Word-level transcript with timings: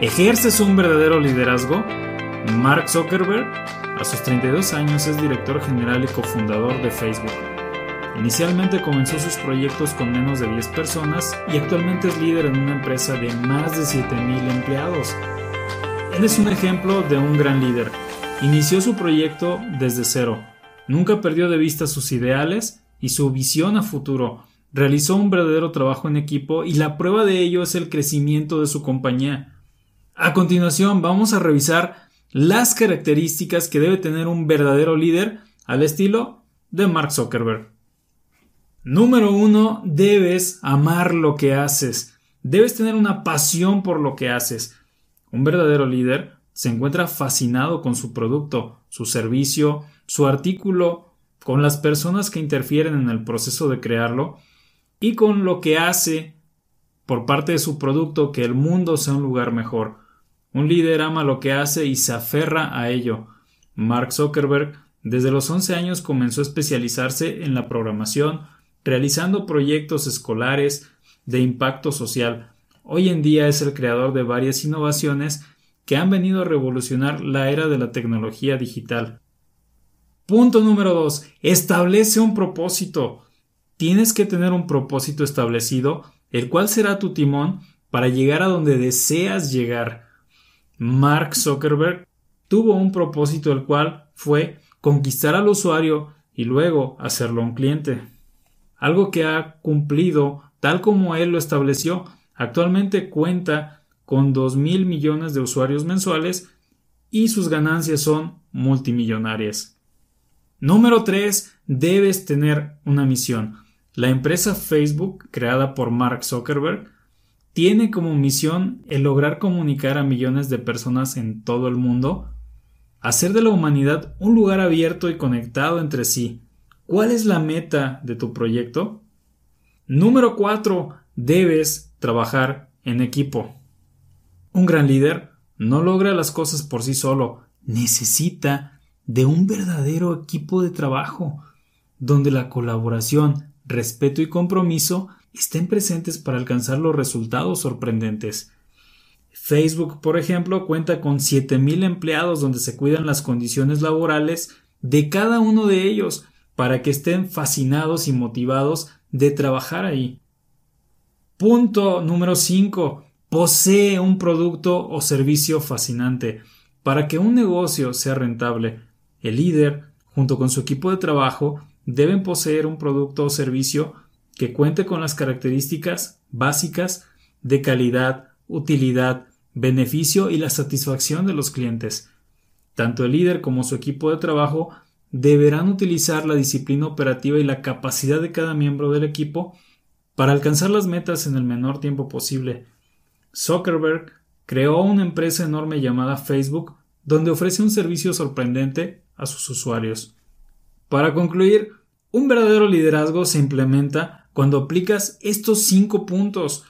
¿Ejerces 0.00 0.60
un 0.60 0.76
verdadero 0.76 1.18
liderazgo? 1.18 1.84
Mark 2.54 2.88
Zuckerberg, 2.88 3.48
a 3.98 4.04
sus 4.04 4.22
32 4.22 4.72
años, 4.72 5.08
es 5.08 5.20
director 5.20 5.60
general 5.60 6.04
y 6.04 6.06
cofundador 6.06 6.80
de 6.80 6.92
Facebook. 6.92 7.32
Inicialmente 8.16 8.80
comenzó 8.80 9.18
sus 9.18 9.34
proyectos 9.38 9.94
con 9.94 10.12
menos 10.12 10.38
de 10.38 10.46
10 10.46 10.68
personas 10.68 11.36
y 11.52 11.56
actualmente 11.56 12.06
es 12.06 12.22
líder 12.22 12.46
en 12.46 12.58
una 12.58 12.76
empresa 12.76 13.14
de 13.14 13.34
más 13.34 13.76
de 13.76 14.00
7.000 14.00 14.48
empleados. 14.48 15.16
Él 16.16 16.22
es 16.22 16.38
un 16.38 16.46
ejemplo 16.46 17.02
de 17.02 17.18
un 17.18 17.36
gran 17.36 17.60
líder. 17.60 17.90
Inició 18.40 18.80
su 18.80 18.94
proyecto 18.94 19.58
desde 19.80 20.04
cero. 20.04 20.44
Nunca 20.86 21.20
perdió 21.20 21.50
de 21.50 21.58
vista 21.58 21.88
sus 21.88 22.12
ideales 22.12 22.84
y 23.00 23.08
su 23.08 23.32
visión 23.32 23.76
a 23.76 23.82
futuro. 23.82 24.44
Realizó 24.72 25.16
un 25.16 25.30
verdadero 25.30 25.72
trabajo 25.72 26.06
en 26.06 26.16
equipo 26.16 26.62
y 26.62 26.74
la 26.74 26.96
prueba 26.96 27.24
de 27.24 27.40
ello 27.40 27.64
es 27.64 27.74
el 27.74 27.88
crecimiento 27.88 28.60
de 28.60 28.68
su 28.68 28.84
compañía. 28.84 29.57
A 30.20 30.34
continuación 30.34 31.00
vamos 31.00 31.32
a 31.32 31.38
revisar 31.38 32.08
las 32.32 32.74
características 32.74 33.68
que 33.68 33.78
debe 33.78 33.98
tener 33.98 34.26
un 34.26 34.48
verdadero 34.48 34.96
líder 34.96 35.38
al 35.64 35.84
estilo 35.84 36.42
de 36.72 36.88
Mark 36.88 37.12
Zuckerberg. 37.12 37.70
Número 38.82 39.30
uno, 39.30 39.80
debes 39.84 40.58
amar 40.62 41.14
lo 41.14 41.36
que 41.36 41.54
haces. 41.54 42.18
Debes 42.42 42.74
tener 42.74 42.96
una 42.96 43.22
pasión 43.22 43.84
por 43.84 44.00
lo 44.00 44.16
que 44.16 44.28
haces. 44.28 44.74
Un 45.30 45.44
verdadero 45.44 45.86
líder 45.86 46.32
se 46.52 46.68
encuentra 46.68 47.06
fascinado 47.06 47.80
con 47.80 47.94
su 47.94 48.12
producto, 48.12 48.80
su 48.88 49.04
servicio, 49.06 49.84
su 50.06 50.26
artículo, 50.26 51.14
con 51.44 51.62
las 51.62 51.76
personas 51.76 52.30
que 52.30 52.40
interfieren 52.40 52.94
en 52.94 53.08
el 53.08 53.22
proceso 53.22 53.68
de 53.68 53.78
crearlo 53.78 54.38
y 54.98 55.14
con 55.14 55.44
lo 55.44 55.60
que 55.60 55.78
hace 55.78 56.34
por 57.06 57.24
parte 57.24 57.52
de 57.52 57.58
su 57.58 57.78
producto 57.78 58.32
que 58.32 58.44
el 58.44 58.54
mundo 58.54 58.96
sea 58.96 59.14
un 59.14 59.22
lugar 59.22 59.52
mejor. 59.52 60.07
Un 60.58 60.68
líder 60.68 61.02
ama 61.02 61.22
lo 61.22 61.38
que 61.38 61.52
hace 61.52 61.86
y 61.86 61.94
se 61.94 62.12
aferra 62.12 62.76
a 62.76 62.90
ello. 62.90 63.28
Mark 63.76 64.12
Zuckerberg 64.12 64.72
desde 65.04 65.30
los 65.30 65.48
11 65.48 65.76
años 65.76 66.02
comenzó 66.02 66.40
a 66.40 66.42
especializarse 66.42 67.44
en 67.44 67.54
la 67.54 67.68
programación, 67.68 68.40
realizando 68.82 69.46
proyectos 69.46 70.08
escolares 70.08 70.90
de 71.26 71.38
impacto 71.38 71.92
social. 71.92 72.50
Hoy 72.82 73.08
en 73.08 73.22
día 73.22 73.46
es 73.46 73.62
el 73.62 73.72
creador 73.72 74.12
de 74.12 74.24
varias 74.24 74.64
innovaciones 74.64 75.44
que 75.84 75.96
han 75.96 76.10
venido 76.10 76.40
a 76.40 76.44
revolucionar 76.44 77.20
la 77.20 77.52
era 77.52 77.68
de 77.68 77.78
la 77.78 77.92
tecnología 77.92 78.56
digital. 78.56 79.20
Punto 80.26 80.60
número 80.60 80.92
2. 80.92 81.24
Establece 81.40 82.18
un 82.18 82.34
propósito. 82.34 83.22
Tienes 83.76 84.12
que 84.12 84.26
tener 84.26 84.52
un 84.52 84.66
propósito 84.66 85.22
establecido, 85.22 86.02
el 86.32 86.48
cual 86.48 86.68
será 86.68 86.98
tu 86.98 87.14
timón 87.14 87.60
para 87.90 88.08
llegar 88.08 88.42
a 88.42 88.48
donde 88.48 88.76
deseas 88.76 89.52
llegar. 89.52 90.07
Mark 90.78 91.34
Zuckerberg 91.34 92.06
tuvo 92.46 92.74
un 92.74 92.92
propósito 92.92 93.52
el 93.52 93.64
cual 93.64 94.10
fue 94.14 94.58
conquistar 94.80 95.34
al 95.34 95.48
usuario 95.48 96.14
y 96.32 96.44
luego 96.44 96.96
hacerlo 97.00 97.42
un 97.42 97.54
cliente. 97.54 98.02
Algo 98.76 99.10
que 99.10 99.24
ha 99.24 99.56
cumplido 99.60 100.42
tal 100.60 100.80
como 100.80 101.16
él 101.16 101.30
lo 101.30 101.38
estableció. 101.38 102.04
Actualmente 102.34 103.10
cuenta 103.10 103.82
con 104.04 104.32
dos 104.32 104.56
mil 104.56 104.86
millones 104.86 105.34
de 105.34 105.40
usuarios 105.40 105.84
mensuales 105.84 106.48
y 107.10 107.28
sus 107.28 107.48
ganancias 107.48 108.00
son 108.00 108.38
multimillonarias. 108.52 109.78
Número 110.60 111.04
3. 111.04 111.54
Debes 111.66 112.24
tener 112.24 112.78
una 112.84 113.04
misión. 113.04 113.56
La 113.94 114.08
empresa 114.08 114.54
Facebook, 114.54 115.28
creada 115.30 115.74
por 115.74 115.90
Mark 115.90 116.24
Zuckerberg, 116.24 116.90
tiene 117.52 117.90
como 117.90 118.14
misión 118.14 118.82
el 118.88 119.02
lograr 119.02 119.38
comunicar 119.38 119.98
a 119.98 120.04
millones 120.04 120.48
de 120.48 120.58
personas 120.58 121.16
en 121.16 121.42
todo 121.42 121.68
el 121.68 121.76
mundo, 121.76 122.30
hacer 123.00 123.32
de 123.32 123.42
la 123.42 123.50
humanidad 123.50 124.14
un 124.18 124.34
lugar 124.34 124.60
abierto 124.60 125.10
y 125.10 125.16
conectado 125.16 125.80
entre 125.80 126.04
sí. 126.04 126.42
¿Cuál 126.86 127.10
es 127.10 127.24
la 127.26 127.38
meta 127.38 128.00
de 128.04 128.14
tu 128.14 128.32
proyecto? 128.32 129.02
Número 129.86 130.36
4. 130.36 130.94
Debes 131.16 131.94
trabajar 131.98 132.70
en 132.84 133.00
equipo. 133.00 133.54
Un 134.52 134.66
gran 134.66 134.86
líder 134.86 135.30
no 135.56 135.82
logra 135.82 136.14
las 136.14 136.30
cosas 136.30 136.62
por 136.62 136.82
sí 136.82 136.94
solo, 136.94 137.42
necesita 137.64 138.80
de 139.06 139.24
un 139.24 139.46
verdadero 139.46 140.22
equipo 140.22 140.62
de 140.62 140.70
trabajo, 140.70 141.42
donde 141.98 142.30
la 142.30 142.48
colaboración, 142.48 143.52
respeto 143.66 144.22
y 144.22 144.28
compromiso 144.28 145.08
estén 145.40 145.66
presentes 145.66 146.18
para 146.18 146.38
alcanzar 146.38 146.78
los 146.78 146.94
resultados 146.94 147.60
sorprendentes. 147.60 148.52
Facebook, 149.30 150.00
por 150.00 150.18
ejemplo, 150.18 150.66
cuenta 150.66 151.00
con 151.00 151.18
7.000 151.18 151.84
empleados 151.84 152.40
donde 152.40 152.58
se 152.58 152.76
cuidan 152.76 153.06
las 153.06 153.22
condiciones 153.22 153.80
laborales 153.82 154.56
de 154.82 155.08
cada 155.08 155.40
uno 155.40 155.66
de 155.66 155.84
ellos 155.84 156.24
para 156.54 156.82
que 156.82 156.90
estén 156.90 157.30
fascinados 157.30 158.08
y 158.08 158.12
motivados 158.12 158.90
de 159.10 159.30
trabajar 159.30 159.84
ahí. 159.84 160.20
Punto 161.36 162.02
número 162.02 162.34
5. 162.34 163.04
Posee 163.28 164.00
un 164.00 164.18
producto 164.18 164.88
o 164.88 165.00
servicio 165.00 165.60
fascinante. 165.60 166.42
Para 166.82 167.06
que 167.06 167.18
un 167.18 167.34
negocio 167.34 167.94
sea 167.94 168.14
rentable, 168.14 168.80
el 169.20 169.36
líder, 169.36 169.84
junto 170.04 170.36
con 170.36 170.50
su 170.50 170.60
equipo 170.60 170.90
de 170.90 170.96
trabajo, 170.96 171.60
deben 171.86 172.22
poseer 172.22 172.66
un 172.66 172.76
producto 172.76 173.24
o 173.24 173.30
servicio 173.30 173.94
que 174.38 174.52
cuente 174.52 174.86
con 174.86 175.00
las 175.00 175.14
características 175.14 176.22
básicas 176.30 177.06
de 177.42 177.60
calidad, 177.60 178.28
utilidad, 178.46 179.26
beneficio 179.52 180.30
y 180.30 180.38
la 180.38 180.48
satisfacción 180.48 181.26
de 181.26 181.34
los 181.34 181.50
clientes. 181.50 182.10
Tanto 182.74 183.04
el 183.04 183.12
líder 183.12 183.40
como 183.40 183.64
su 183.64 183.74
equipo 183.74 184.10
de 184.10 184.18
trabajo 184.18 184.70
deberán 185.10 185.68
utilizar 185.68 186.24
la 186.24 186.36
disciplina 186.36 186.86
operativa 186.86 187.38
y 187.38 187.44
la 187.44 187.62
capacidad 187.62 188.20
de 188.20 188.30
cada 188.30 188.54
miembro 188.54 188.90
del 188.92 189.04
equipo 189.04 189.58
para 190.14 190.32
alcanzar 190.32 190.70
las 190.70 190.86
metas 190.86 191.26
en 191.26 191.36
el 191.36 191.42
menor 191.42 191.80
tiempo 191.80 192.08
posible. 192.08 192.66
Zuckerberg 193.34 194.12
creó 194.46 194.80
una 194.82 195.02
empresa 195.02 195.44
enorme 195.44 195.80
llamada 195.80 196.16
Facebook 196.16 196.76
donde 197.04 197.30
ofrece 197.32 197.62
un 197.62 197.70
servicio 197.70 198.12
sorprendente 198.12 199.02
a 199.16 199.26
sus 199.26 199.48
usuarios. 199.50 200.16
Para 200.88 201.12
concluir, 201.12 201.72
un 202.10 202.28
verdadero 202.28 202.68
liderazgo 202.68 203.24
se 203.24 203.38
implementa 203.38 204.17
cuando 204.38 204.58
aplicas 204.58 205.18
estos 205.20 205.64
cinco 205.64 206.06
puntos, 206.06 206.62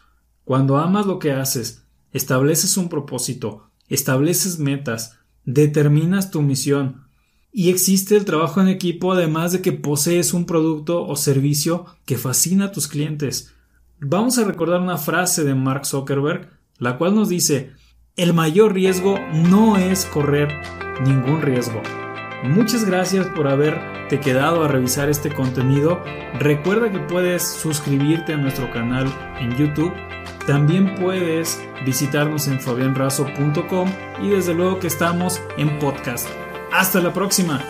cuando 0.45 0.79
amas 0.79 1.05
lo 1.05 1.19
que 1.19 1.33
haces, 1.33 1.85
estableces 2.13 2.79
un 2.79 2.89
propósito, 2.89 3.69
estableces 3.89 4.59
metas, 4.59 5.19
determinas 5.45 6.31
tu 6.31 6.41
misión, 6.41 7.05
y 7.53 7.69
existe 7.69 8.17
el 8.17 8.25
trabajo 8.25 8.63
en 8.63 8.69
equipo 8.69 9.13
además 9.13 9.53
de 9.53 9.61
que 9.61 9.73
posees 9.73 10.33
un 10.33 10.47
producto 10.47 11.07
o 11.07 11.15
servicio 11.15 11.85
que 12.07 12.17
fascina 12.17 12.65
a 12.65 12.73
tus 12.73 12.89
clientes. 12.89 13.53
Vamos 14.01 14.39
a 14.39 14.45
recordar 14.45 14.81
una 14.81 14.97
frase 14.97 15.45
de 15.45 15.55
Mark 15.55 15.85
Zuckerberg, 15.85 16.49
la 16.79 16.97
cual 16.97 17.15
nos 17.15 17.29
dice, 17.29 17.73
el 18.17 18.33
mayor 18.33 18.73
riesgo 18.73 19.19
no 19.31 19.77
es 19.77 20.07
correr 20.07 20.49
ningún 21.05 21.43
riesgo. 21.43 21.83
Muchas 22.43 22.85
gracias 22.85 23.27
por 23.27 23.49
haberte 23.49 24.21
quedado 24.21 24.65
a 24.65 24.69
revisar 24.69 25.09
este 25.09 25.31
contenido. 25.31 26.03
Recuerda 26.39 26.91
que 26.91 27.01
puedes 27.01 27.43
suscribirte 27.43 28.35
a 28.35 28.37
nuestro 28.37 28.71
canal 28.71 29.13
en 29.41 29.57
YouTube. 29.57 29.93
También 30.47 30.95
puedes 30.95 31.61
visitarnos 31.85 32.49
en 32.49 32.61
fabianrazo.com 32.61 33.91
y 34.23 34.31
desde 34.31 34.55
luego 34.55 34.79
que 34.79 34.87
estamos 34.87 35.43
en 35.57 35.79
podcast. 35.79 36.29
Hasta 36.73 37.01
la 37.01 37.13
próxima. 37.13 37.61